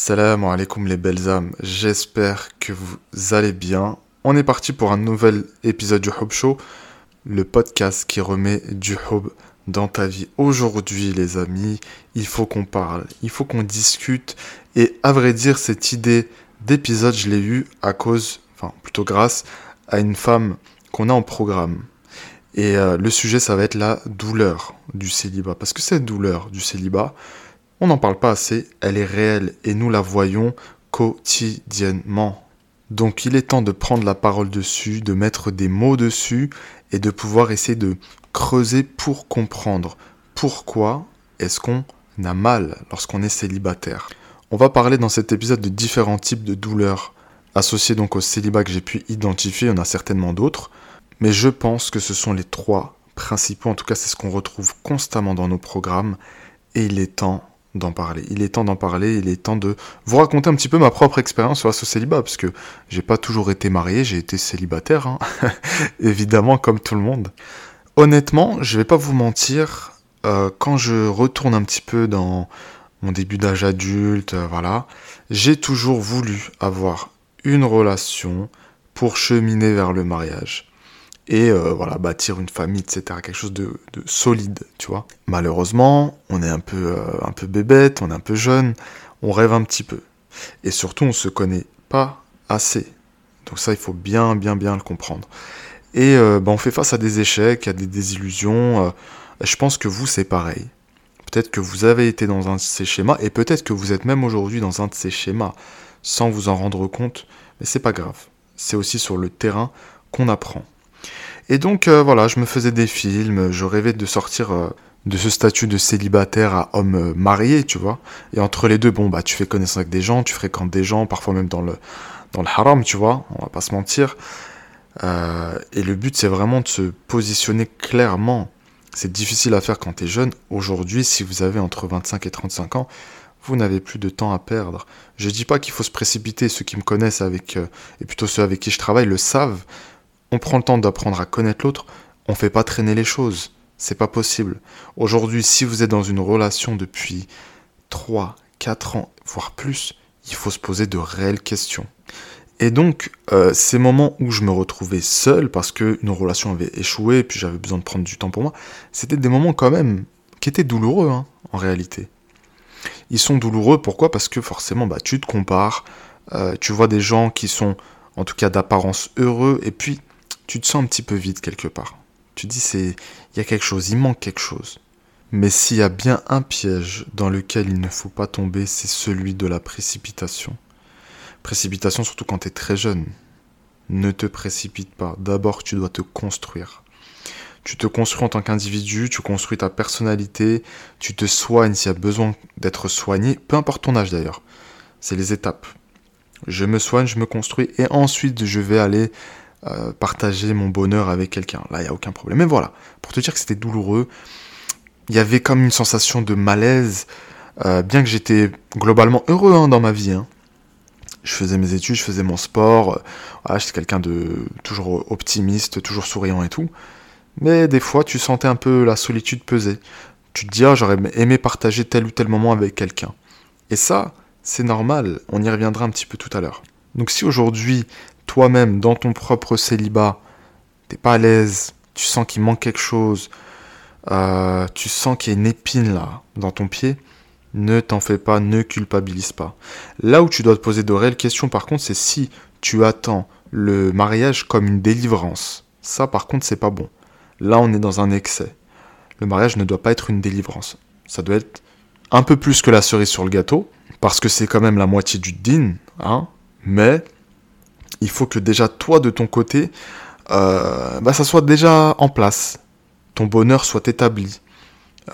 [0.00, 2.98] Salam alaikum les belles âmes, j'espère que vous
[3.32, 3.98] allez bien.
[4.22, 6.56] On est parti pour un nouvel épisode du Hub Show,
[7.26, 9.26] le podcast qui remet du Hub
[9.66, 10.28] dans ta vie.
[10.38, 11.80] Aujourd'hui les amis,
[12.14, 14.36] il faut qu'on parle, il faut qu'on discute
[14.76, 16.28] et à vrai dire cette idée
[16.60, 19.42] d'épisode je l'ai eue à cause, enfin plutôt grâce
[19.88, 20.58] à une femme
[20.92, 21.82] qu'on a en programme.
[22.54, 25.56] Et euh, le sujet ça va être la douleur du célibat.
[25.56, 27.16] Parce que cette douleur du célibat,
[27.80, 30.54] on n'en parle pas assez, elle est réelle et nous la voyons
[30.90, 32.44] quotidiennement.
[32.90, 36.50] Donc il est temps de prendre la parole dessus, de mettre des mots dessus
[36.90, 37.96] et de pouvoir essayer de
[38.32, 39.96] creuser pour comprendre
[40.34, 41.06] pourquoi
[41.38, 41.84] est-ce qu'on
[42.24, 44.08] a mal lorsqu'on est célibataire.
[44.50, 47.14] On va parler dans cet épisode de différents types de douleurs
[47.54, 50.70] associées donc au célibat que j'ai pu identifier, il y en a certainement d'autres,
[51.20, 54.30] mais je pense que ce sont les trois principaux, en tout cas c'est ce qu'on
[54.30, 56.16] retrouve constamment dans nos programmes,
[56.74, 57.42] et il est temps
[57.74, 58.24] d'en parler.
[58.30, 59.76] Il est temps d'en parler, il est temps de
[60.06, 62.52] vous raconter un petit peu ma propre expérience face au célibat, parce que
[62.88, 65.18] j'ai pas toujours été marié, j'ai été célibataire, hein.
[66.00, 67.28] évidemment, comme tout le monde.
[67.96, 69.92] Honnêtement, je vais pas vous mentir,
[70.24, 72.48] euh, quand je retourne un petit peu dans
[73.02, 74.86] mon début d'âge adulte, euh, voilà,
[75.30, 77.10] j'ai toujours voulu avoir
[77.44, 78.48] une relation
[78.94, 80.68] pour cheminer vers le mariage
[81.28, 85.06] et euh, voilà bâtir une famille etc quelque chose de, solide tu vois.
[85.26, 88.74] Malheureusement on est un peu euh, un peu bébête on est un peu jeune
[89.22, 90.00] on rêve un petit peu.
[90.64, 92.86] Et surtout on se connaît pas assez.
[93.46, 95.28] Donc ça il faut bien bien bien le comprendre.
[95.94, 98.92] Et euh, bah, on fait face à des échecs à des désillusions
[99.40, 100.66] je pense que vous c'est pareil.
[101.30, 104.06] Peut-être que vous avez été dans un de ces schémas et peut-être que vous êtes
[104.06, 105.52] même aujourd'hui dans un de ces schémas
[106.02, 107.26] sans vous en rendre compte
[107.60, 108.28] mais c'est pas grave.
[108.56, 109.70] C'est aussi sur le terrain
[110.10, 110.64] qu'on apprend
[111.48, 114.68] et donc euh, voilà, je me faisais des films, je rêvais de sortir euh,
[115.06, 117.98] de ce statut de célibataire à homme euh, marié, tu vois.
[118.34, 120.84] Et entre les deux, bon bah tu fais connaissance avec des gens, tu fréquentes des
[120.84, 121.76] gens, parfois même dans le
[122.32, 123.24] dans le haram, tu vois.
[123.30, 124.16] On va pas se mentir.
[125.02, 128.50] et le but c'est vraiment de se positionner clairement.
[128.94, 130.32] C'est difficile à faire quand tu es jeune.
[130.50, 132.88] Aujourd'hui, si vous avez entre 25 et 35 ans,
[133.44, 134.86] vous n'avez plus de temps à perdre.
[135.16, 137.58] Je dis pas qu'il faut se précipiter, ceux qui me connaissent avec,
[138.00, 139.64] et plutôt ceux avec qui je travaille le savent
[140.30, 141.86] on prend le temps d'apprendre à connaître l'autre,
[142.26, 143.52] on fait pas traîner les choses.
[143.78, 144.60] C'est pas possible.
[144.96, 147.28] Aujourd'hui, si vous êtes dans une relation depuis
[147.90, 149.94] 3, 4 ans, voire plus,
[150.28, 151.86] il faut se poser de réelles questions.
[152.60, 157.22] Et donc, euh, ces moments où je me retrouvais seul parce qu'une relation avait échoué
[157.22, 158.52] puis j'avais besoin de prendre du temps pour moi,
[158.90, 160.04] c'était des moments quand même
[160.40, 162.08] qui étaient douloureux hein, en réalité.
[163.10, 164.10] Ils sont douloureux pourquoi?
[164.10, 165.84] Parce que forcément, bah, tu te compares,
[166.32, 167.76] euh, tu vois des gens qui sont
[168.16, 170.00] en tout cas d'apparence heureux et puis
[170.48, 171.96] tu te sens un petit peu vide quelque part.
[172.34, 172.96] Tu dis c'est
[173.34, 174.80] il y a quelque chose, il manque quelque chose.
[175.30, 178.88] Mais s'il y a bien un piège dans lequel il ne faut pas tomber, c'est
[178.88, 180.56] celui de la précipitation.
[181.42, 183.04] Précipitation surtout quand tu es très jeune.
[183.90, 185.16] Ne te précipite pas.
[185.18, 186.82] D'abord, tu dois te construire.
[187.62, 190.62] Tu te construis en tant qu'individu, tu construis ta personnalité,
[190.98, 194.40] tu te soignes s'il y a besoin d'être soigné, peu importe ton âge d'ailleurs.
[195.00, 195.66] C'est les étapes.
[196.46, 199.12] Je me soigne, je me construis et ensuite je vais aller
[199.66, 201.62] euh, partager mon bonheur avec quelqu'un.
[201.70, 202.38] Là, il n'y a aucun problème.
[202.38, 204.08] Mais voilà, pour te dire que c'était douloureux,
[205.08, 207.06] il y avait comme une sensation de malaise,
[207.64, 210.12] euh, bien que j'étais globalement heureux hein, dans ma vie.
[210.12, 210.26] Hein.
[211.24, 213.02] Je faisais mes études, je faisais mon sport,
[213.50, 216.70] euh, j'étais quelqu'un de toujours optimiste, toujours souriant et tout.
[217.40, 219.78] Mais des fois, tu sentais un peu la solitude peser.
[220.34, 223.12] Tu te dis, ah, j'aurais aimé partager tel ou tel moment avec quelqu'un.
[223.70, 226.62] Et ça, c'est normal, on y reviendra un petit peu tout à l'heure.
[226.94, 227.86] Donc si aujourd'hui
[228.28, 230.20] toi-même, dans ton propre célibat,
[230.86, 233.30] t'es pas à l'aise, tu sens qu'il manque quelque chose,
[234.10, 236.96] euh, tu sens qu'il y a une épine là, dans ton pied,
[237.54, 239.56] ne t'en fais pas, ne culpabilise pas.
[240.02, 242.30] Là où tu dois te poser de réelles questions, par contre, c'est si
[242.60, 245.64] tu attends le mariage comme une délivrance.
[245.80, 246.88] Ça, par contre, c'est pas bon.
[247.40, 248.54] Là, on est dans un excès.
[249.20, 250.76] Le mariage ne doit pas être une délivrance.
[251.06, 251.62] Ça doit être
[252.10, 254.86] un peu plus que la cerise sur le gâteau, parce que c'est quand même la
[254.86, 256.28] moitié du din, hein,
[256.64, 257.02] mais
[258.00, 259.70] il faut que déjà toi de ton côté,
[260.30, 262.58] euh, bah, ça soit déjà en place,
[263.14, 264.40] ton bonheur soit établi.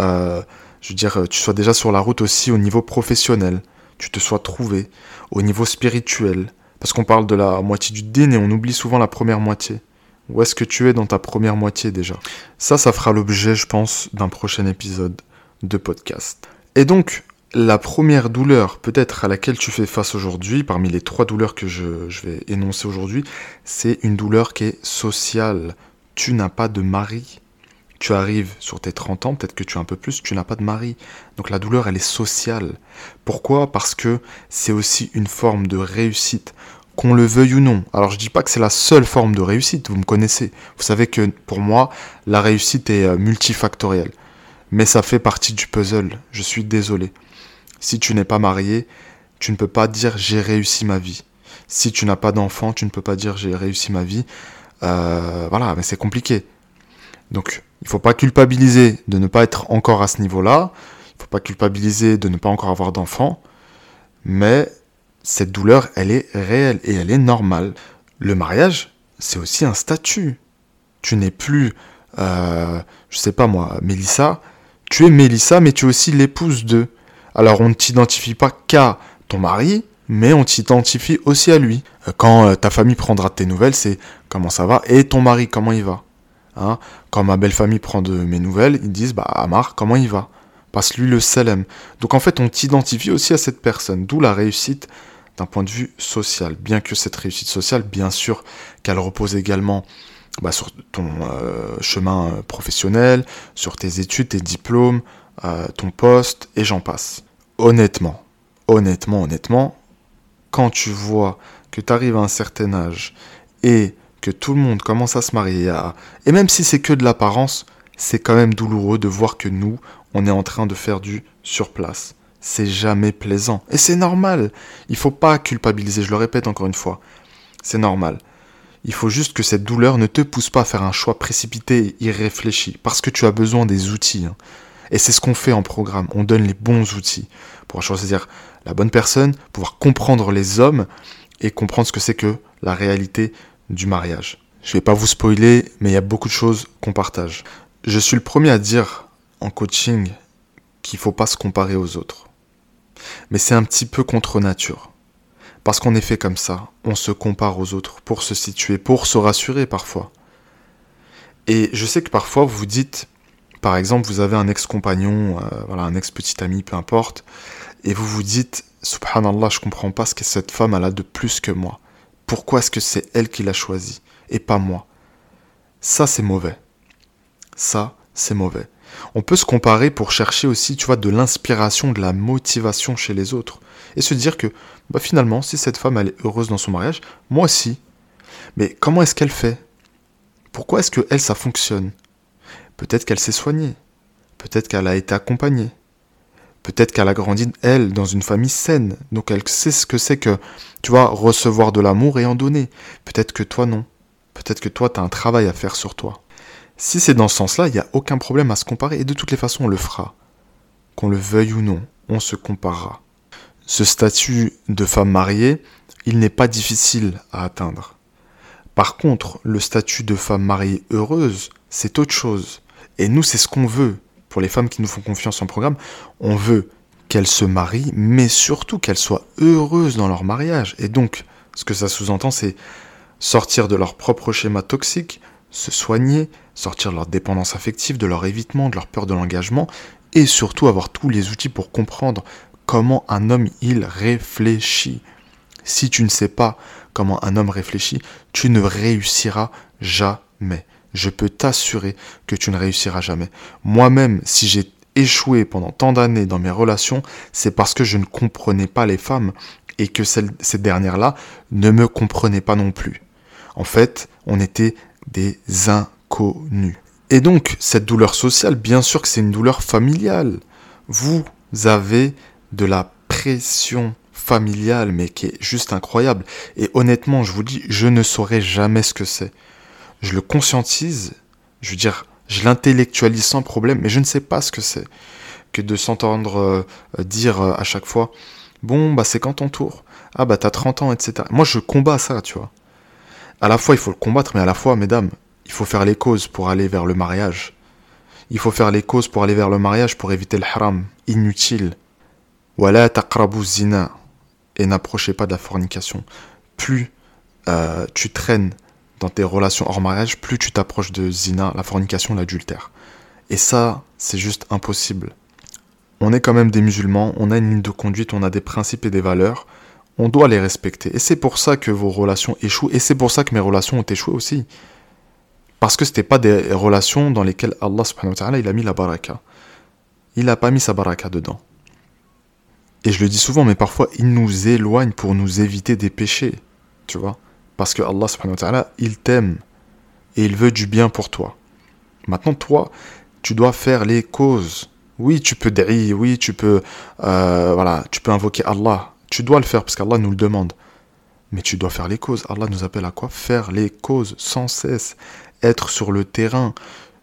[0.00, 0.42] Euh,
[0.80, 3.62] je veux dire, tu sois déjà sur la route aussi au niveau professionnel,
[3.98, 4.90] tu te sois trouvé,
[5.30, 8.98] au niveau spirituel, parce qu'on parle de la moitié du din et on oublie souvent
[8.98, 9.80] la première moitié.
[10.28, 12.14] Où est-ce que tu es dans ta première moitié déjà?
[12.58, 15.20] Ça, ça fera l'objet, je pense, d'un prochain épisode
[15.62, 16.48] de podcast.
[16.74, 17.24] Et donc,
[17.54, 21.68] la première douleur peut-être à laquelle tu fais face aujourd'hui, parmi les trois douleurs que
[21.68, 21.84] je,
[22.24, 23.24] vais énoncer aujourd'hui,
[23.64, 25.76] c'est une douleur qui est sociale.
[26.16, 27.40] Tu n'as pas de mari,
[28.00, 30.42] tu arrives sur tes 30 ans, peut-être que tu as un peu plus, tu n'as
[30.42, 30.96] pas de mari.
[31.36, 32.72] Donc la douleur, elle est sociale.
[33.24, 33.70] Pourquoi?
[33.70, 34.18] Parce que
[34.48, 36.54] c'est aussi une forme de réussite,
[36.96, 37.84] qu'on le veuille ou non.
[37.92, 40.50] Alors je dis pas que c'est la seule forme de réussite, vous me connaissez.
[40.76, 41.90] Vous savez que pour moi,
[42.26, 44.10] la réussite est euh, multifactorielle.
[44.72, 47.12] Mais ça fait partie du puzzle, je suis désolé.
[47.84, 48.88] Si tu n'es pas marié,
[49.40, 51.22] tu ne peux pas dire j'ai réussi ma vie.
[51.68, 54.24] Si tu n'as pas d'enfant, tu ne peux pas dire j'ai réussi ma vie.
[54.82, 56.46] Euh, voilà, mais c'est compliqué.
[57.30, 60.72] Donc, il ne faut pas culpabiliser de ne pas être encore à ce niveau-là.
[61.08, 63.42] Il ne faut pas culpabiliser de ne pas encore avoir d'enfant.
[64.24, 64.72] Mais
[65.22, 67.74] cette douleur, elle est réelle et elle est normale.
[68.18, 70.40] Le mariage, c'est aussi un statut.
[71.02, 71.74] Tu n'es plus,
[72.18, 74.40] euh, je sais pas moi, Mélissa.
[74.90, 76.88] Tu es Mélissa, mais tu es aussi l'épouse d'eux.
[77.34, 78.98] Alors on ne t'identifie pas qu'à
[79.28, 81.82] ton mari, mais on t'identifie aussi à lui.
[82.08, 83.98] Euh, quand euh, ta famille prendra tes nouvelles, c'est
[84.28, 84.82] comment ça va?
[84.86, 86.02] Et ton mari, comment il va?
[86.56, 86.78] Hein?
[87.10, 90.28] Quand ma belle famille prend de mes nouvelles, ils disent bah Amar, comment il va?
[90.72, 91.64] Passe-lui le selem.
[92.00, 94.88] Donc en fait, on t'identifie aussi à cette personne, d'où la réussite
[95.36, 96.54] d'un point de vue social.
[96.54, 98.44] Bien que cette réussite sociale, bien sûr,
[98.82, 99.84] qu'elle repose également
[100.42, 105.00] bah, sur ton euh, chemin professionnel, sur tes études, tes diplômes,
[105.76, 107.24] ton poste, et j'en passe.
[107.58, 108.22] Honnêtement,
[108.68, 109.76] honnêtement, honnêtement,
[110.50, 111.38] quand tu vois
[111.70, 113.14] que tu arrives à un certain âge
[113.62, 115.72] et que tout le monde commence à se marier,
[116.26, 117.66] et même si c'est que de l'apparence,
[117.96, 119.78] c'est quand même douloureux de voir que nous,
[120.14, 122.14] on est en train de faire du sur place.
[122.40, 123.62] C'est jamais plaisant.
[123.70, 124.52] Et c'est normal.
[124.88, 127.00] Il faut pas culpabiliser, je le répète encore une fois.
[127.62, 128.18] C'est normal.
[128.84, 131.78] Il faut juste que cette douleur ne te pousse pas à faire un choix précipité
[131.78, 134.26] et irréfléchi, parce que tu as besoin des outils.
[134.26, 134.36] Hein.
[134.90, 136.08] Et c'est ce qu'on fait en programme.
[136.14, 137.28] On donne les bons outils
[137.68, 138.28] pour choisir
[138.66, 140.86] la bonne personne, pouvoir comprendre les hommes
[141.40, 143.32] et comprendre ce que c'est que la réalité
[143.70, 144.38] du mariage.
[144.62, 147.44] Je vais pas vous spoiler, mais il y a beaucoup de choses qu'on partage.
[147.84, 149.08] Je suis le premier à dire
[149.40, 150.08] en coaching
[150.82, 152.28] qu'il faut pas se comparer aux autres.
[153.30, 154.90] Mais c'est un petit peu contre nature.
[155.64, 159.06] Parce qu'on est fait comme ça, on se compare aux autres pour se situer, pour
[159.06, 160.12] se rassurer parfois.
[161.46, 163.08] Et je sais que parfois vous vous dites,
[163.64, 167.24] par exemple, vous avez un ex-compagnon, euh, voilà, un ex-petit ami, peu importe,
[167.82, 171.40] et vous vous dites, subhanallah, je comprends pas ce que cette femme a de plus
[171.40, 171.80] que moi.
[172.26, 174.86] Pourquoi est-ce que c'est elle qui l'a choisi et pas moi?
[175.80, 176.58] Ça, c'est mauvais.
[177.56, 178.68] Ça, c'est mauvais.
[179.14, 183.14] On peut se comparer pour chercher aussi, tu vois, de l'inspiration, de la motivation chez
[183.14, 183.60] les autres.
[183.96, 184.52] Et se dire que,
[184.90, 187.00] bah finalement, si cette femme, elle est heureuse dans son mariage,
[187.30, 187.78] moi aussi.
[188.58, 189.58] Mais comment est-ce qu'elle fait?
[190.52, 191.92] Pourquoi est-ce que elle, ça fonctionne?
[192.76, 193.74] Peut-être qu'elle s'est soignée.
[194.38, 195.70] Peut-être qu'elle a été accompagnée.
[196.62, 198.96] Peut-être qu'elle a grandi, elle, dans une famille saine.
[199.12, 200.38] Donc elle sait ce que c'est que,
[200.82, 202.70] tu vois, recevoir de l'amour et en donner.
[203.04, 203.84] Peut-être que toi, non.
[204.32, 206.22] Peut-être que toi, tu as un travail à faire sur toi.
[206.76, 208.98] Si c'est dans ce sens-là, il n'y a aucun problème à se comparer.
[208.98, 210.14] Et de toutes les façons, on le fera.
[210.96, 213.02] Qu'on le veuille ou non, on se comparera.
[213.66, 215.62] Ce statut de femme mariée,
[216.06, 217.96] il n'est pas difficile à atteindre.
[218.74, 222.62] Par contre, le statut de femme mariée heureuse, c'est autre chose.
[222.98, 223.96] Et nous, c'est ce qu'on veut.
[224.28, 225.76] Pour les femmes qui nous font confiance en programme,
[226.20, 226.68] on veut
[227.08, 230.74] qu'elles se marient, mais surtout qu'elles soient heureuses dans leur mariage.
[230.78, 231.24] Et donc,
[231.54, 232.56] ce que ça sous-entend, c'est
[233.20, 235.20] sortir de leur propre schéma toxique,
[235.50, 239.68] se soigner, sortir de leur dépendance affective, de leur évitement, de leur peur de l'engagement,
[240.14, 242.24] et surtout avoir tous les outils pour comprendre
[242.66, 245.00] comment un homme il réfléchit.
[245.64, 246.58] Si tu ne sais pas
[246.92, 248.00] comment un homme réfléchit,
[248.32, 251.96] tu ne réussiras jamais je peux t'assurer
[252.26, 253.28] que tu ne réussiras jamais.
[253.64, 258.04] Moi-même, si j'ai échoué pendant tant d'années dans mes relations, c'est parce que je ne
[258.04, 259.32] comprenais pas les femmes
[259.78, 261.16] et que celles, ces dernières-là
[261.50, 263.02] ne me comprenaient pas non plus.
[263.56, 264.74] En fait, on était
[265.10, 266.76] des inconnus.
[267.10, 270.38] Et donc, cette douleur sociale, bien sûr que c'est une douleur familiale.
[270.88, 271.24] Vous
[271.64, 272.14] avez
[272.52, 276.24] de la pression familiale, mais qui est juste incroyable.
[276.56, 279.32] Et honnêtement, je vous dis, je ne saurais jamais ce que c'est
[280.04, 281.14] je le conscientise,
[281.60, 284.84] je veux dire, je l'intellectualise sans problème, mais je ne sais pas ce que c'est
[285.52, 286.36] que de s'entendre
[286.98, 288.10] euh, dire euh, à chaque fois,
[288.62, 289.84] bon, bah c'est quand ton tour
[290.14, 291.26] Ah bah t'as 30 ans, etc.
[291.30, 292.50] Moi je combats ça, tu vois.
[293.40, 295.10] À la fois il faut le combattre, mais à la fois, mesdames,
[295.46, 297.54] il faut faire les causes pour aller vers le mariage.
[298.30, 301.76] Il faut faire les causes pour aller vers le mariage pour éviter le haram, inutile.
[302.58, 303.90] Voilà taqrabu zina.
[304.56, 306.04] Et n'approchez pas de la fornication.
[306.56, 306.92] Plus
[307.48, 308.54] euh, tu traînes
[309.04, 312.70] dans tes relations hors mariage, plus tu t'approches de zina, la fornication, l'adultère.
[313.28, 315.12] Et ça, c'est juste impossible.
[316.00, 318.40] On est quand même des musulmans, on a une ligne de conduite, on a des
[318.40, 319.46] principes et des valeurs,
[319.98, 320.96] on doit les respecter.
[320.96, 323.78] Et c'est pour ça que vos relations échouent, et c'est pour ça que mes relations
[323.78, 324.46] ont échoué aussi.
[325.60, 328.72] Parce que ce pas des relations dans lesquelles Allah subhanahu wa il a mis la
[328.72, 329.20] baraka.
[330.16, 331.40] Il n'a pas mis sa baraka dedans.
[332.84, 336.36] Et je le dis souvent, mais parfois il nous éloigne pour nous éviter des péchés.
[336.86, 337.18] Tu vois
[337.56, 339.38] Parce que Allah subhanahu wa ta'ala, il t'aime
[340.16, 341.36] et il veut du bien pour toi.
[342.06, 342.70] Maintenant, toi,
[343.22, 344.70] tu dois faire les causes.
[344.98, 346.62] Oui, tu peux dire, oui, tu peux,
[347.02, 348.92] euh, voilà, tu peux invoquer Allah.
[349.10, 350.52] Tu dois le faire parce qu'Allah nous le demande.
[351.32, 352.24] Mais tu dois faire les causes.
[352.28, 353.08] Allah nous appelle à quoi?
[353.08, 354.96] Faire les causes sans cesse.
[355.42, 356.54] Être sur le terrain.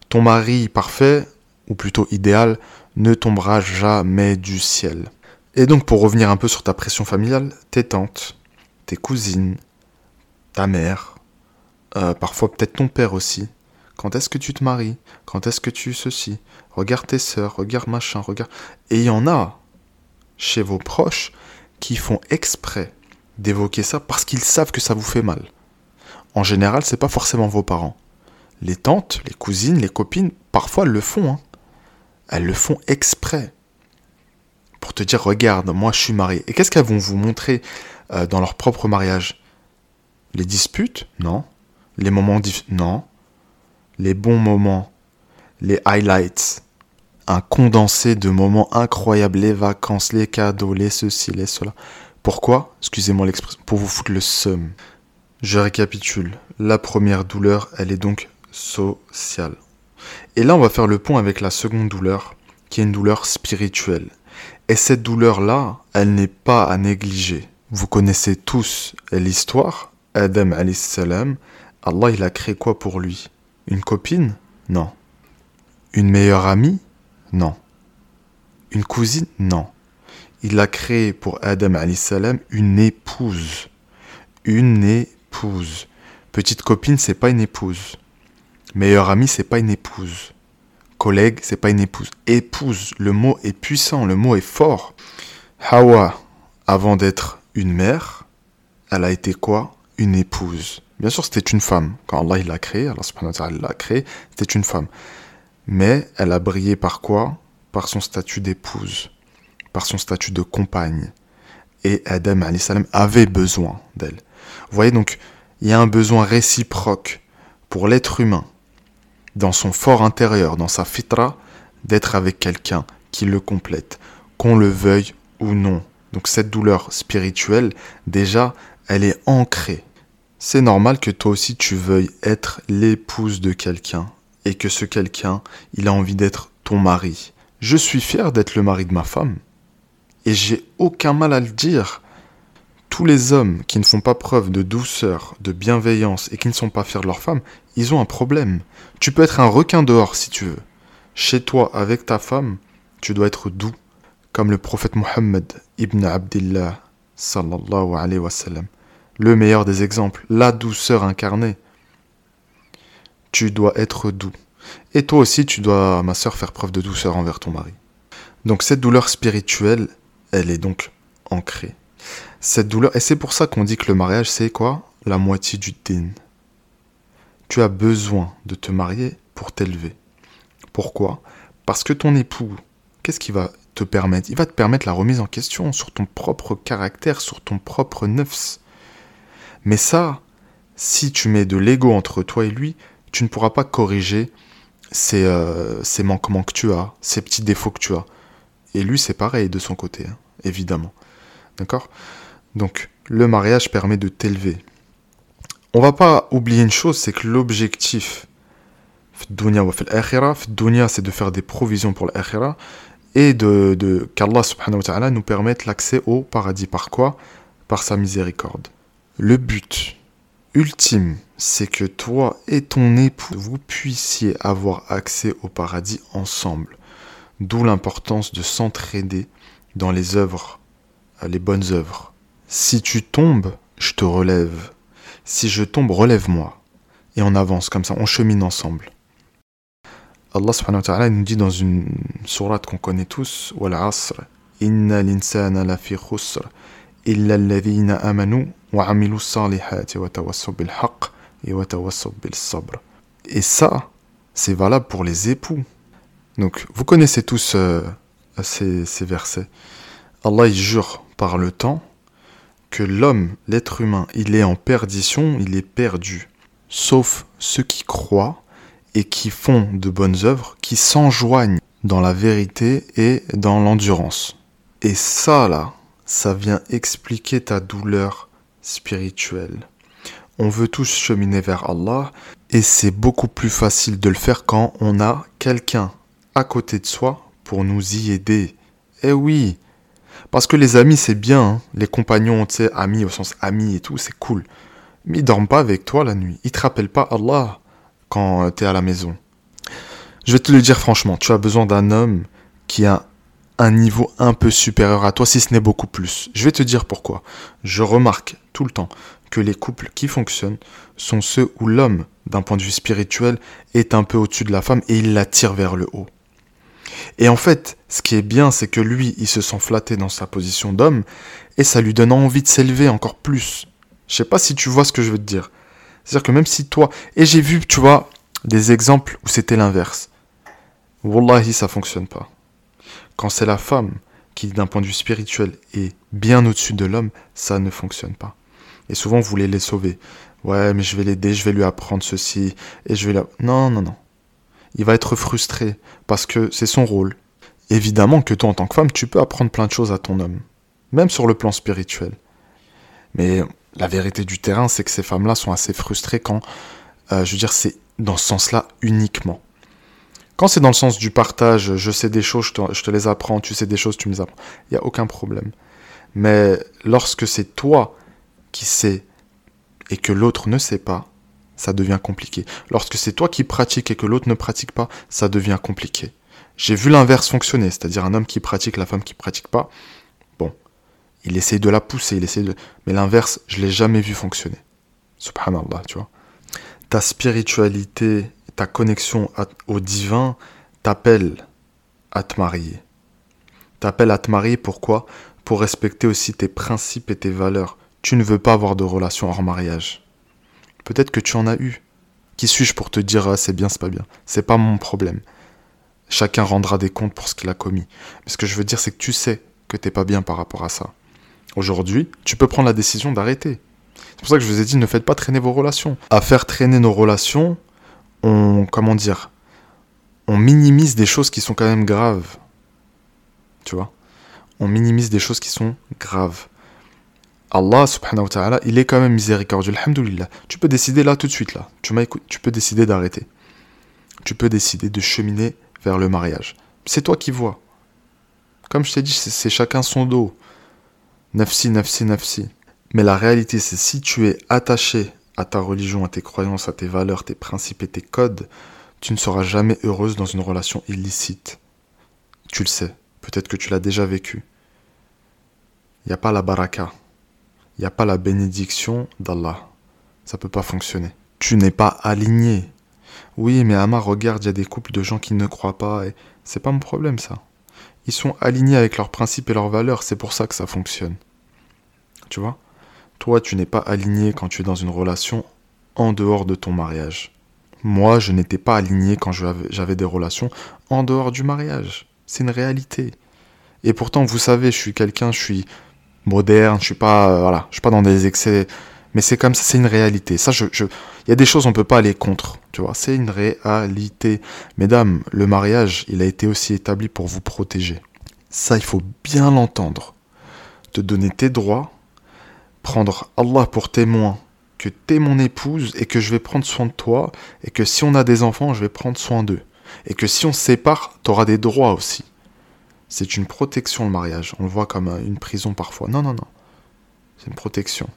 [0.09, 1.27] Ton mari parfait,
[1.67, 2.57] ou plutôt idéal,
[2.95, 5.09] ne tombera jamais du ciel.
[5.55, 8.37] Et donc pour revenir un peu sur ta pression familiale, tes tantes,
[8.85, 9.57] tes cousines,
[10.53, 11.15] ta mère,
[11.97, 13.47] euh, parfois peut-être ton père aussi.
[13.97, 14.97] Quand est-ce que tu te maries?
[15.25, 16.39] Quand est-ce que tu ceci?
[16.71, 18.49] Regarde tes sœurs, regarde machin, regarde.
[18.89, 19.59] Et il y en a
[20.37, 21.33] chez vos proches
[21.79, 22.93] qui font exprès
[23.37, 25.43] d'évoquer ça parce qu'ils savent que ça vous fait mal.
[26.33, 27.97] En général, c'est pas forcément vos parents.
[28.61, 31.33] Les tantes, les cousines, les copines, parfois elles le font.
[31.33, 31.39] Hein.
[32.29, 33.53] Elles le font exprès.
[34.79, 36.43] Pour te dire, regarde, moi je suis marié.
[36.47, 37.61] Et qu'est-ce qu'elles vont vous montrer
[38.11, 39.40] euh, dans leur propre mariage?
[40.33, 41.43] Les disputes Non.
[41.97, 43.03] Les moments difficiles Non.
[43.97, 44.91] Les bons moments.
[45.59, 46.63] Les highlights.
[47.27, 49.39] Un condensé de moments incroyables.
[49.39, 51.73] Les vacances, les cadeaux, les ceci, les cela.
[52.23, 52.75] Pourquoi?
[52.79, 53.59] Excusez-moi l'expression.
[53.65, 54.71] Pour vous foutre le seum.
[55.41, 56.37] Je récapitule.
[56.59, 59.55] La première douleur, elle est donc sociale.
[60.35, 62.35] Et là, on va faire le pont avec la seconde douleur,
[62.69, 64.09] qui est une douleur spirituelle.
[64.67, 67.49] Et cette douleur-là, elle n'est pas à négliger.
[67.71, 69.90] Vous connaissez tous l'histoire.
[70.13, 71.37] Adam salam,
[71.83, 73.29] Allah il a créé quoi pour lui?
[73.67, 74.35] Une copine?
[74.69, 74.91] Non.
[75.93, 76.79] Une meilleure amie?
[77.31, 77.55] Non.
[78.71, 79.25] Une cousine?
[79.39, 79.67] Non.
[80.43, 83.69] Il a créé pour Adam salam une épouse.
[84.43, 85.87] Une épouse.
[86.31, 87.97] Petite copine, c'est pas une épouse.
[88.73, 90.33] Meilleure amie, c'est pas une épouse.
[90.97, 92.09] Collègue, c'est pas une épouse.
[92.27, 94.93] Épouse, le mot est puissant, le mot est fort.
[95.69, 96.19] Hawa,
[96.67, 98.25] avant d'être une mère,
[98.91, 99.75] elle a été quoi?
[100.09, 100.81] Épouse.
[100.99, 101.95] Bien sûr, c'était une femme.
[102.07, 104.87] Quand Allah l'a créée, Allah l'a créée, c'était une femme.
[105.67, 107.37] Mais elle a brillé par quoi?
[107.71, 109.09] Par son statut d'épouse,
[109.73, 111.11] par son statut de compagne.
[111.83, 114.17] Et Adam salam avait besoin d'elle.
[114.69, 115.17] Vous voyez donc,
[115.61, 117.21] il y a un besoin réciproque
[117.69, 118.45] pour l'être humain
[119.35, 121.37] dans son fort intérieur, dans sa fitra,
[121.85, 123.99] d'être avec quelqu'un qui le complète,
[124.37, 125.83] qu'on le veuille ou non.
[126.13, 127.71] Donc cette douleur spirituelle,
[128.07, 128.53] déjà,
[128.87, 129.83] elle est ancrée.
[130.43, 134.07] C'est normal que toi aussi tu veuilles être l'épouse de quelqu'un
[134.43, 135.43] et que ce quelqu'un,
[135.75, 137.31] il a envie d'être ton mari.
[137.59, 139.35] Je suis fier d'être le mari de ma femme.
[140.25, 142.01] Et j'ai aucun mal à le dire.
[142.89, 146.53] Tous les hommes qui ne font pas preuve de douceur, de bienveillance et qui ne
[146.53, 147.41] sont pas fiers de leur femme,
[147.75, 148.61] ils ont un problème.
[148.99, 150.63] Tu peux être un requin dehors si tu veux.
[151.13, 152.57] Chez toi, avec ta femme,
[152.99, 153.75] tu dois être doux,
[154.33, 156.81] comme le prophète Mohammed ibn Abdillah
[157.15, 158.31] sallallahu alayhi wa.
[159.21, 161.55] Le meilleur des exemples, la douceur incarnée.
[163.31, 164.31] Tu dois être doux.
[164.93, 167.73] Et toi aussi, tu dois, ma sœur, faire preuve de douceur envers ton mari.
[168.45, 169.87] Donc cette douleur spirituelle,
[170.31, 170.91] elle est donc
[171.29, 171.75] ancrée.
[172.39, 174.91] Cette douleur, et c'est pour ça qu'on dit que le mariage, c'est quoi?
[175.05, 176.09] La moitié du din
[177.51, 179.93] tu as besoin de te marier pour t'élever.
[180.71, 181.21] Pourquoi?
[181.65, 182.55] Parce que ton époux,
[183.03, 184.29] qu'est-ce qui va te permettre?
[184.29, 188.07] Il va te permettre la remise en question sur ton propre caractère, sur ton propre
[188.07, 188.59] nefs.
[189.65, 190.21] Mais ça,
[190.75, 192.75] si tu mets de l'ego entre toi et lui,
[193.11, 194.31] tu ne pourras pas corriger
[194.91, 198.05] ces, euh, manquements que tu as, ces petits défauts que tu as.
[198.73, 200.93] Et lui, c'est pareil de son côté, hein, évidemment.
[201.57, 201.89] D'accord?
[202.55, 204.57] Donc, le mariage permet de t'élever,
[205.73, 208.25] on va pas oublier une chose, c'est que l'objectif
[209.13, 209.31] c'est
[211.01, 212.57] de faire des provisions pour l'akhira
[213.15, 216.67] et de, de qu'Allah nous permette l'accès au paradis.
[216.67, 217.17] Par quoi?
[217.67, 218.67] Par sa miséricorde.
[219.23, 219.97] Le but
[220.55, 226.75] ultime, c'est que toi et ton époux, vous puissiez avoir accès au paradis ensemble.
[227.39, 229.27] D'où l'importance de s'entraider
[229.75, 230.59] dans les œuvres,
[231.21, 232.13] les bonnes œuvres.
[232.47, 234.71] Si tu tombes, je te relève.
[235.23, 236.59] Si je tombe, relève-moi.
[237.15, 238.89] Et on avance comme ça, on chemine ensemble.
[240.33, 241.85] Allah subhanahu wa ta'ala nous dit dans une
[242.25, 244.15] sourate qu'on connaît tous, Wal asr,
[244.61, 246.49] inna l'insana la fi khusr,
[247.05, 247.35] illa
[247.97, 248.51] amanu
[250.69, 251.11] haqq
[251.45, 252.79] et wa tawassaw bil sabr.
[253.25, 253.89] Et ça,
[254.33, 255.63] c'est valable pour les époux.
[256.37, 257.81] Donc, vous connaissez tous euh,
[258.41, 259.47] ces, ces versets.
[260.23, 261.81] Allah il jure par le temps
[262.69, 266.29] que l'homme, l'être humain, il est en perdition, il est perdu.
[266.69, 268.43] Sauf ceux qui croient
[268.95, 274.37] et qui font de bonnes œuvres, qui s'enjoignent dans la vérité et dans l'endurance.
[274.81, 275.73] Et ça, là,
[276.05, 278.29] ça vient expliquer ta douleur
[278.61, 279.67] spirituelle.
[280.39, 282.11] On veut tous cheminer vers Allah
[282.49, 285.91] et c'est beaucoup plus facile de le faire quand on a quelqu'un
[286.35, 288.55] à côté de soi pour nous y aider.
[289.03, 289.57] Eh oui,
[290.31, 291.61] parce que les amis c'est bien, hein.
[291.73, 294.43] les compagnons, tu sais, amis au sens amis et tout, c'est cool.
[295.05, 297.59] Mais ils dorment pas avec toi la nuit, ils te rappellent pas Allah
[298.09, 299.15] quand euh, tu es à la maison.
[300.25, 302.23] Je vais te le dire franchement, tu as besoin d'un homme
[302.67, 303.05] qui a
[303.57, 306.29] un niveau un peu supérieur à toi, si ce n'est beaucoup plus.
[306.33, 307.23] Je vais te dire pourquoi.
[307.63, 308.89] Je remarque tout le temps
[309.29, 310.57] que les couples qui fonctionnent
[310.97, 313.39] sont ceux où l'homme, d'un point de vue spirituel,
[313.73, 316.07] est un peu au-dessus de la femme et il la tire vers le haut.
[317.17, 320.09] Et en fait, ce qui est bien, c'est que lui, il se sent flatté dans
[320.09, 321.03] sa position d'homme
[321.57, 323.67] et ça lui donne envie de s'élever encore plus.
[324.07, 325.51] Je sais pas si tu vois ce que je veux te dire.
[326.03, 326.89] C'est-à-dire que même si toi.
[327.15, 328.09] Et j'ai vu, tu vois,
[328.43, 330.09] des exemples où c'était l'inverse.
[331.03, 332.29] Wallahi, ça fonctionne pas.
[333.15, 333.91] Quand c'est la femme
[334.35, 338.35] qui, d'un point de vue spirituel, est bien au-dessus de l'homme, ça ne fonctionne pas.
[338.89, 339.99] Et souvent, vous voulez les sauver.
[340.43, 342.55] Ouais, mais je vais l'aider, je vais lui apprendre ceci,
[342.87, 343.25] et je vais la...
[343.39, 343.95] Non, non, non.
[344.75, 345.75] Il va être frustré,
[346.07, 347.15] parce que c'est son rôle.
[347.69, 350.19] Évidemment que toi, en tant que femme, tu peux apprendre plein de choses à ton
[350.19, 350.39] homme,
[350.91, 352.13] même sur le plan spirituel.
[353.13, 353.43] Mais
[353.75, 356.41] la vérité du terrain, c'est que ces femmes-là sont assez frustrées quand,
[357.11, 359.41] euh, je veux dire, c'est dans ce sens-là uniquement.
[360.35, 363.39] Quand c'est dans le sens du partage, je sais des choses, je te, les apprends,
[363.39, 365.51] tu sais des choses, tu me les apprends, il n'y a aucun problème.
[366.15, 367.95] Mais lorsque c'est toi
[368.51, 369.05] qui sais
[369.89, 371.07] et que l'autre ne sait pas,
[371.55, 372.45] ça devient compliqué.
[372.69, 376.11] Lorsque c'est toi qui pratiques et que l'autre ne pratique pas, ça devient compliqué.
[376.57, 379.69] J'ai vu l'inverse fonctionner, c'est-à-dire un homme qui pratique, la femme qui pratique pas.
[380.39, 380.51] Bon,
[381.23, 382.55] il essaye de la pousser, il essaye de...
[382.85, 384.57] Mais l'inverse, je l'ai jamais vu fonctionner.
[385.17, 386.09] Subhanallah, tu vois.
[386.89, 389.29] Ta spiritualité, ta connexion
[389.67, 390.35] au divin
[390.83, 391.45] t'appelle
[392.11, 392.79] à te marier.
[393.79, 395.05] T'appelle à te marier pourquoi?
[395.45, 397.77] Pour respecter aussi tes principes et tes valeurs.
[398.01, 400.03] Tu ne veux pas avoir de relation hors mariage.
[400.83, 401.81] Peut-être que tu en as eu.
[402.37, 404.05] Qui suis-je pour te dire ah, c'est bien, c'est pas bien?
[404.25, 405.21] C'est pas mon problème.
[406.09, 407.85] Chacun rendra des comptes pour ce qu'il a commis.
[408.25, 410.37] Mais ce que je veux dire, c'est que tu sais que t'es pas bien par
[410.37, 410.93] rapport à ça.
[411.55, 413.59] Aujourd'hui, tu peux prendre la décision d'arrêter.
[413.95, 415.97] C'est pour ça que je vous ai dit ne faites pas traîner vos relations.
[416.09, 417.57] À faire traîner nos relations,
[418.23, 419.29] on comment dire
[420.27, 422.37] On minimise des choses qui sont quand même graves.
[423.63, 423.91] Tu vois?
[424.59, 426.47] On minimise des choses qui sont graves.
[427.51, 429.73] Allah subhanahu wa ta'ala, il est quand même miséricordieux.
[429.75, 430.29] Alhamdulillah.
[430.47, 431.69] Tu peux décider là tout de suite là.
[431.81, 433.27] Tu m'as tu peux décider d'arrêter.
[434.23, 436.55] Tu peux décider de cheminer vers le mariage.
[436.85, 437.59] C'est toi qui vois.
[438.69, 440.35] Comme je t'ai dit, c'est chacun son dos.
[441.33, 442.47] Nafsi, nafsi, nafsi.
[442.93, 446.73] Mais la réalité, c'est si tu es attaché à ta religion, à tes croyances, à
[446.73, 448.49] tes valeurs, tes principes et tes codes,
[448.99, 451.59] tu ne seras jamais heureuse dans une relation illicite.
[452.51, 452.95] Tu le sais.
[453.21, 454.43] Peut-être que tu l'as déjà vécu.
[456.05, 456.91] Il n'y a pas la baraka
[457.77, 459.67] il n'y a pas la bénédiction d'Allah.
[460.23, 461.11] Ça peut pas fonctionner.
[461.39, 462.69] Tu n'es pas aligné.
[463.37, 466.05] Oui, mais Amar, regarde, il y a des couples de gens qui ne croient pas
[466.05, 466.13] et
[466.43, 467.35] c'est pas mon problème ça.
[468.05, 471.15] Ils sont alignés avec leurs principes et leurs valeurs, c'est pour ça que ça fonctionne.
[472.29, 472.59] Tu vois?
[473.21, 475.45] Toi, tu n'es pas aligné quand tu es dans une relation
[475.95, 477.31] en dehors de ton mariage.
[477.83, 480.49] Moi, je n'étais pas aligné quand j'avais des relations
[480.89, 482.07] en dehors du mariage.
[482.25, 483.11] C'est une réalité.
[483.83, 485.65] Et pourtant, vous savez, je suis quelqu'un, je suis
[486.25, 488.65] moderne, je suis pas, euh, voilà, je suis pas dans des excès,
[489.13, 490.39] mais c'est comme ça, c'est une réalité.
[490.39, 490.89] Ça, il
[491.27, 494.41] y a des choses on peut pas aller contre, tu vois, c'est une réalité.
[494.79, 498.01] Mesdames, le mariage, il a été aussi établi pour vous protéger.
[498.49, 500.15] Ça, il faut bien l'entendre.
[500.91, 501.91] Te donner tes droits,
[502.83, 504.39] prendre Allah pour témoin
[504.77, 507.31] que t'es mon épouse et que je vais prendre soin de toi
[507.63, 509.61] et que si on a des enfants, je vais prendre soin d'eux.
[510.05, 512.23] Et que si on se sépare, t'auras des droits aussi.
[513.09, 514.55] C'est une protection le mariage.
[514.57, 516.07] On le voit comme une prison parfois.
[516.07, 516.47] Non, non, non.
[517.37, 518.09] C'est une protection.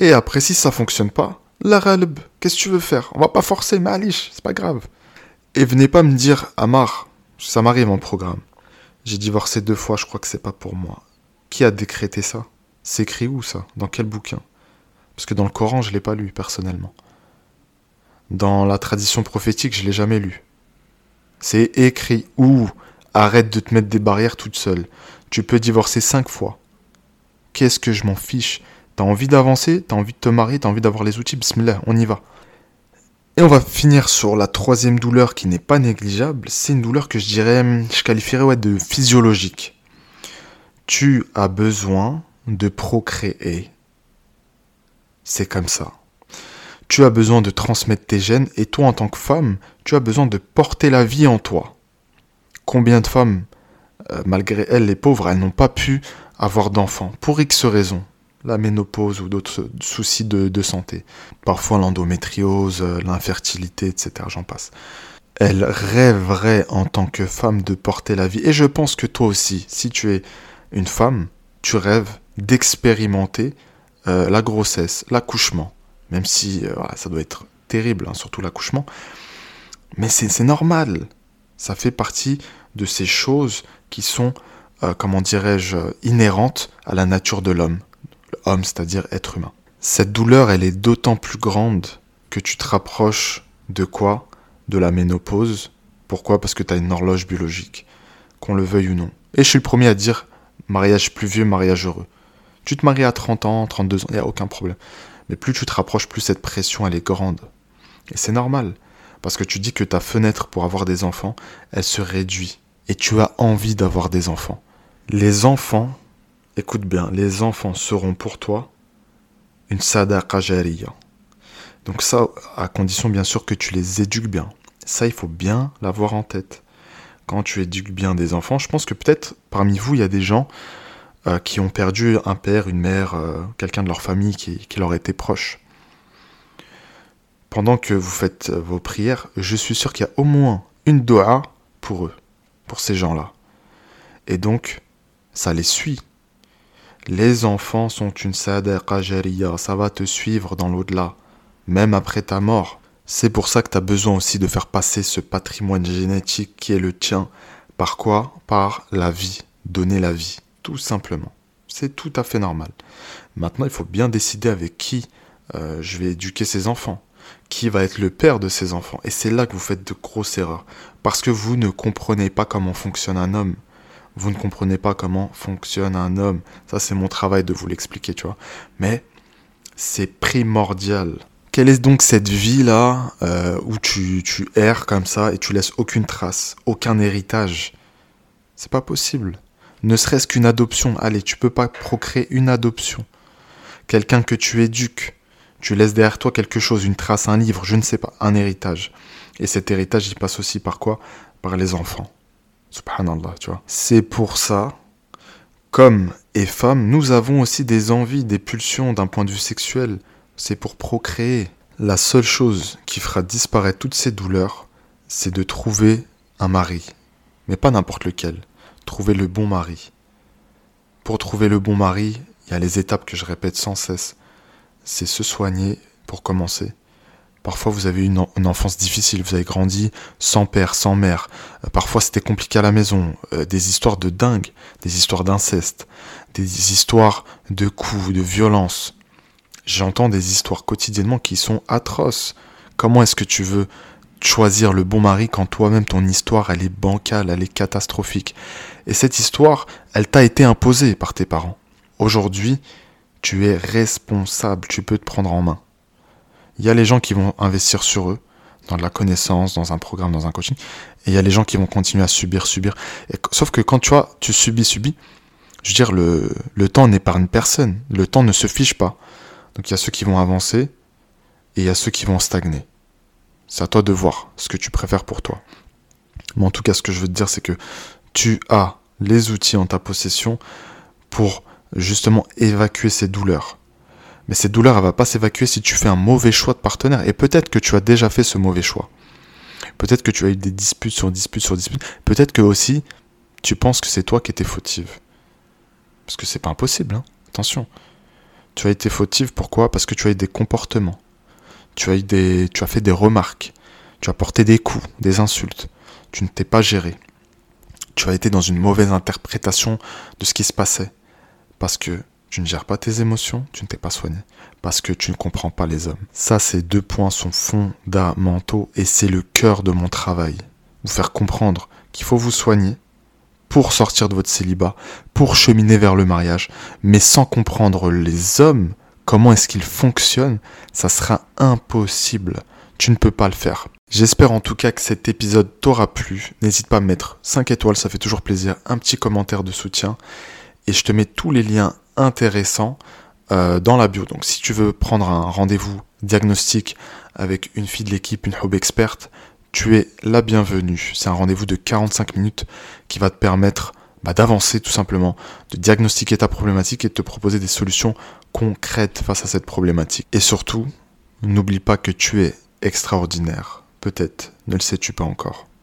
[0.00, 3.10] Et après, si ça fonctionne pas, la ralb, qu'est-ce que tu veux faire?
[3.14, 4.88] On va pas forcer, Malish, c'est pas grave.
[5.54, 8.40] Et venez pas me dire, Amar, ça m'arrive en programme.
[9.04, 11.02] J'ai divorcé deux fois, je crois que c'est pas pour moi.
[11.50, 12.46] Qui a décrété ça?
[12.82, 13.66] C'est écrit où ça?
[13.76, 14.40] Dans quel bouquin?
[15.16, 16.94] Parce que dans le Coran, je l'ai pas lu personnellement.
[18.30, 20.42] Dans la tradition prophétique, je l'ai jamais lu.
[21.40, 22.68] C'est écrit où?
[23.12, 24.86] Arrête de te mettre des barrières toute seule.
[25.30, 26.58] Tu peux divorcer cinq fois.
[27.52, 28.62] Qu'est-ce que je m'en fiche?
[28.94, 31.96] T'as envie d'avancer, t'as envie de te marier, t'as envie d'avoir les outils, bismillah, on
[31.96, 32.20] y va.
[33.36, 36.48] Et on va finir sur la troisième douleur qui n'est pas négligeable.
[36.48, 39.80] C'est une douleur que je dirais, je qualifierais de physiologique.
[40.86, 42.22] Tu as besoin
[42.56, 43.70] de procréer.
[45.24, 45.92] C'est comme ça.
[46.88, 50.00] tu as besoin de transmettre tes gènes et toi en tant que femme, tu as
[50.00, 51.76] besoin de porter la vie en toi.
[52.64, 53.44] Combien de femmes,
[54.10, 56.00] euh, malgré elles les pauvres, elles n'ont pas pu
[56.38, 58.02] avoir d'enfants pour X raisons
[58.44, 61.04] la ménopause ou d'autres soucis de, santé,
[61.44, 64.12] parfois l'endométriose, euh, l'infertilité, etc.
[64.28, 64.70] J'en passe.
[65.36, 68.40] Elles rêveraient en tant que femme de porter la vie.
[68.44, 70.22] Et je pense que toi aussi, si tu es
[70.72, 71.28] une femme,
[71.62, 73.54] tu rêves d'expérimenter
[74.08, 75.74] euh, la grossesse, l'accouchement,
[76.10, 78.86] même si euh, ça doit être terrible, hein, surtout l'accouchement.
[79.96, 81.06] Mais c'est normal.
[81.56, 82.38] Ça fait partie
[82.76, 84.32] de ces choses qui sont,
[84.82, 87.80] euh, comment dirais-je, inhérentes à la nature de l'homme.
[88.46, 89.52] L'homme, c'est-à-dire être humain.
[89.80, 91.86] Cette douleur, elle est d'autant plus grande
[92.30, 94.28] que tu te rapproches de quoi?
[94.68, 95.72] De la ménopause.
[96.06, 96.40] Pourquoi?
[96.40, 97.86] Parce que tu as une horloge biologique,
[98.38, 99.10] qu'on le veuille ou non.
[99.34, 100.26] Et je suis le premier à dire
[100.68, 102.06] mariage plus vieux, mariage heureux.
[102.70, 104.76] Tu te maries à 30 ans, 32 ans, il n'y a aucun problème.
[105.28, 107.40] Mais plus tu te rapproches, plus cette pression, elle est grande.
[108.12, 108.74] Et c'est normal.
[109.22, 111.34] Parce que tu dis que ta fenêtre pour avoir des enfants,
[111.72, 112.60] elle se réduit.
[112.86, 114.62] Et tu as envie d'avoir des enfants.
[115.08, 115.98] Les enfants,
[116.56, 118.70] écoute bien, les enfants seront pour toi
[119.68, 120.94] une sadaqa jariya.
[121.86, 124.48] Donc ça, à condition bien sûr que tu les éduques bien.
[124.86, 126.62] Ça, il faut bien l'avoir en tête.
[127.26, 130.08] Quand tu éduques bien des enfants, je pense que peut-être parmi vous, il y a
[130.08, 130.46] des gens
[131.26, 134.94] euh, qui ont perdu un père, une mère, euh, quelqu'un de leur famille qui, leur
[134.94, 135.60] était proche.
[137.50, 140.64] Pendant que vous faites euh, vos prières, je suis sûr qu'il y a au moins
[140.86, 141.42] une doha
[141.82, 142.14] pour eux,
[142.66, 143.34] pour ces gens-là.
[144.28, 144.80] Et donc,
[145.34, 146.00] ça les suit.
[147.06, 151.16] Les enfants sont une sadaqa jariya, ça va te suivre dans l'au-delà,
[151.66, 152.80] même après ta mort.
[153.04, 156.72] C'est pour ça que tu as besoin aussi de faire passer ce patrimoine génétique qui
[156.72, 157.28] est le tien.
[157.76, 158.32] Par quoi?
[158.46, 161.32] Par la vie, donner la vie tout simplement.
[161.68, 162.70] C'est tout à fait normal.
[163.36, 165.06] Maintenant, il faut bien décider avec qui
[165.54, 167.02] euh, je vais éduquer ses enfants,
[167.48, 169.00] qui va être le père de ses enfants.
[169.04, 170.64] Et c'est là que vous faites de grosses erreurs,
[171.02, 173.54] parce que vous ne comprenez pas comment fonctionne un homme.
[174.16, 176.40] Vous ne comprenez pas comment fonctionne un homme.
[176.66, 178.36] Ça, c'est mon travail de vous l'expliquer, tu vois.
[178.78, 179.04] Mais
[179.76, 181.18] c'est primordial.
[181.52, 185.72] Quelle est donc cette vie-là euh, où tu, tu erres comme ça et tu laisses
[185.78, 187.72] aucune trace, aucun héritage?
[188.56, 189.38] C'est pas possible
[189.82, 190.98] ne serait-ce qu'une adoption.
[190.98, 193.04] Allez, tu peux pas procréer une adoption.
[193.86, 195.14] Quelqu'un que tu éduques,
[195.60, 198.34] tu laisses derrière toi quelque chose, une trace, un livre, je ne sais pas, un
[198.34, 198.92] héritage.
[199.38, 201.00] Et cet héritage, il passe aussi par quoi?
[201.42, 202.10] Par les enfants.
[202.70, 203.62] Subhanallah, tu vois.
[203.66, 204.76] C'est pour ça,
[205.70, 209.98] comme et femmes, nous avons aussi des envies, des pulsions d'un point de vue sexuel.
[210.36, 211.50] C'est pour procréer.
[211.78, 214.68] La seule chose qui fera disparaître toutes ces douleurs,
[215.08, 216.04] c'est de trouver
[216.38, 216.86] un mari.
[217.48, 218.42] Mais pas n'importe lequel
[218.86, 219.92] trouver le bon mari.
[221.04, 224.16] Pour trouver le bon mari, il y a les étapes que je répète sans cesse.
[224.84, 226.72] C'est se soigner pour commencer.
[227.42, 231.28] Parfois vous avez eu une, enfance difficile, vous avez grandi sans père, sans mère.
[231.64, 233.14] Euh, parfois c'était compliqué à la maison.
[233.32, 234.48] Euh, des histoires de dingue,
[234.82, 235.88] des histoires d'inceste,
[236.34, 238.94] des histoires de coups, de violence.
[239.64, 242.34] J'entends des histoires quotidiennement qui sont atroces.
[242.76, 243.68] Comment est-ce que tu veux
[244.22, 248.34] choisir le bon mari quand toi-même ton histoire elle est bancale, elle est catastrophique.
[248.86, 251.58] Et cette histoire, elle t'a été imposée par tes parents.
[251.98, 252.60] Aujourd'hui,
[253.22, 255.60] tu es responsable, tu peux te prendre en main.
[256.58, 258.18] Il y a les gens qui vont investir sur eux,
[258.68, 260.56] dans de la connaissance, dans un programme, dans un coaching,
[261.06, 262.74] et il y a les gens qui vont continuer à subir, subir.
[263.32, 264.94] sauf que quand tu vois, tu subis, subis,
[265.62, 268.96] je veux dire, le, le temps n'épargne personne, le temps ne se fiche pas.
[269.54, 270.70] Donc il y a ceux qui vont avancer,
[271.56, 272.66] et il y a ceux qui vont stagner.
[273.50, 275.42] C'est à toi de voir ce que tu préfères pour toi.
[276.36, 277.56] Mais en tout cas, ce que je veux te dire, c'est que
[278.12, 280.38] tu as les outils en ta possession
[281.10, 281.42] pour
[281.74, 283.58] justement évacuer ces douleurs.
[284.28, 287.06] Mais ces douleurs, elle va pas s'évacuer si tu fais un mauvais choix de partenaire.
[287.08, 288.88] Et peut-être que tu as déjà fait ce mauvais choix.
[289.78, 291.82] Peut-être que tu as eu des disputes sur disputes sur disputes.
[292.04, 292.84] Peut-être que aussi,
[293.42, 295.00] tu penses que c'est toi qui étais fautive.
[296.06, 297.04] Parce que c'est pas impossible, hein.
[297.28, 297.66] Attention.
[298.54, 299.72] Tu as été fautive, pourquoi?
[299.72, 301.00] Parce que tu as eu des comportements
[301.80, 303.54] tu as, fait des remarques,
[304.02, 305.68] tu as porté des coups, des insultes,
[306.12, 306.94] tu ne t'es pas géré.
[307.94, 309.78] Tu as été dans une mauvaise interprétation
[310.18, 310.92] de ce qui se passait.
[311.58, 314.18] Parce que tu ne gères pas tes émotions, tu ne t'es pas soigné.
[314.60, 316.04] Parce que tu ne comprends pas les hommes.
[316.12, 320.36] Ça, ces deux points sont fondamentaux et c'est le cœur de mon travail.
[320.84, 322.76] Vous faire comprendre qu'il faut vous soigner
[323.48, 324.76] pour sortir de votre célibat,
[325.14, 326.50] pour cheminer vers le mariage,
[326.82, 328.74] mais sans comprendre les hommes
[329.10, 330.38] comment est-ce qu'il fonctionne,
[330.72, 332.44] ça sera impossible.
[332.78, 333.66] Tu ne peux pas le faire.
[333.90, 336.30] J'espère en tout cas que cet épisode t'aura plu.
[336.42, 338.54] N'hésite pas à mettre 5 étoiles, ça fait toujours plaisir.
[338.66, 339.96] Un petit commentaire de soutien.
[340.68, 342.78] Et je te mets tous les liens intéressants
[343.32, 344.04] euh, dans la bio.
[344.04, 346.76] Donc si tu veux prendre un rendez-vous diagnostic
[347.16, 349.10] avec une fille de l'équipe, une hub experte,
[349.50, 350.92] tu es la bienvenue.
[350.94, 352.44] C'est un rendez-vous de 45 minutes
[352.86, 355.16] qui va te permettre bah, d'avancer tout simplement,
[355.50, 357.94] de diagnostiquer ta problématique et de te proposer des solutions
[358.32, 360.06] concrètes face à cette problématique.
[360.12, 360.66] Et surtout,
[361.22, 363.64] n'oublie pas que tu es extraordinaire.
[363.80, 365.46] Peut-être ne le sais-tu pas encore.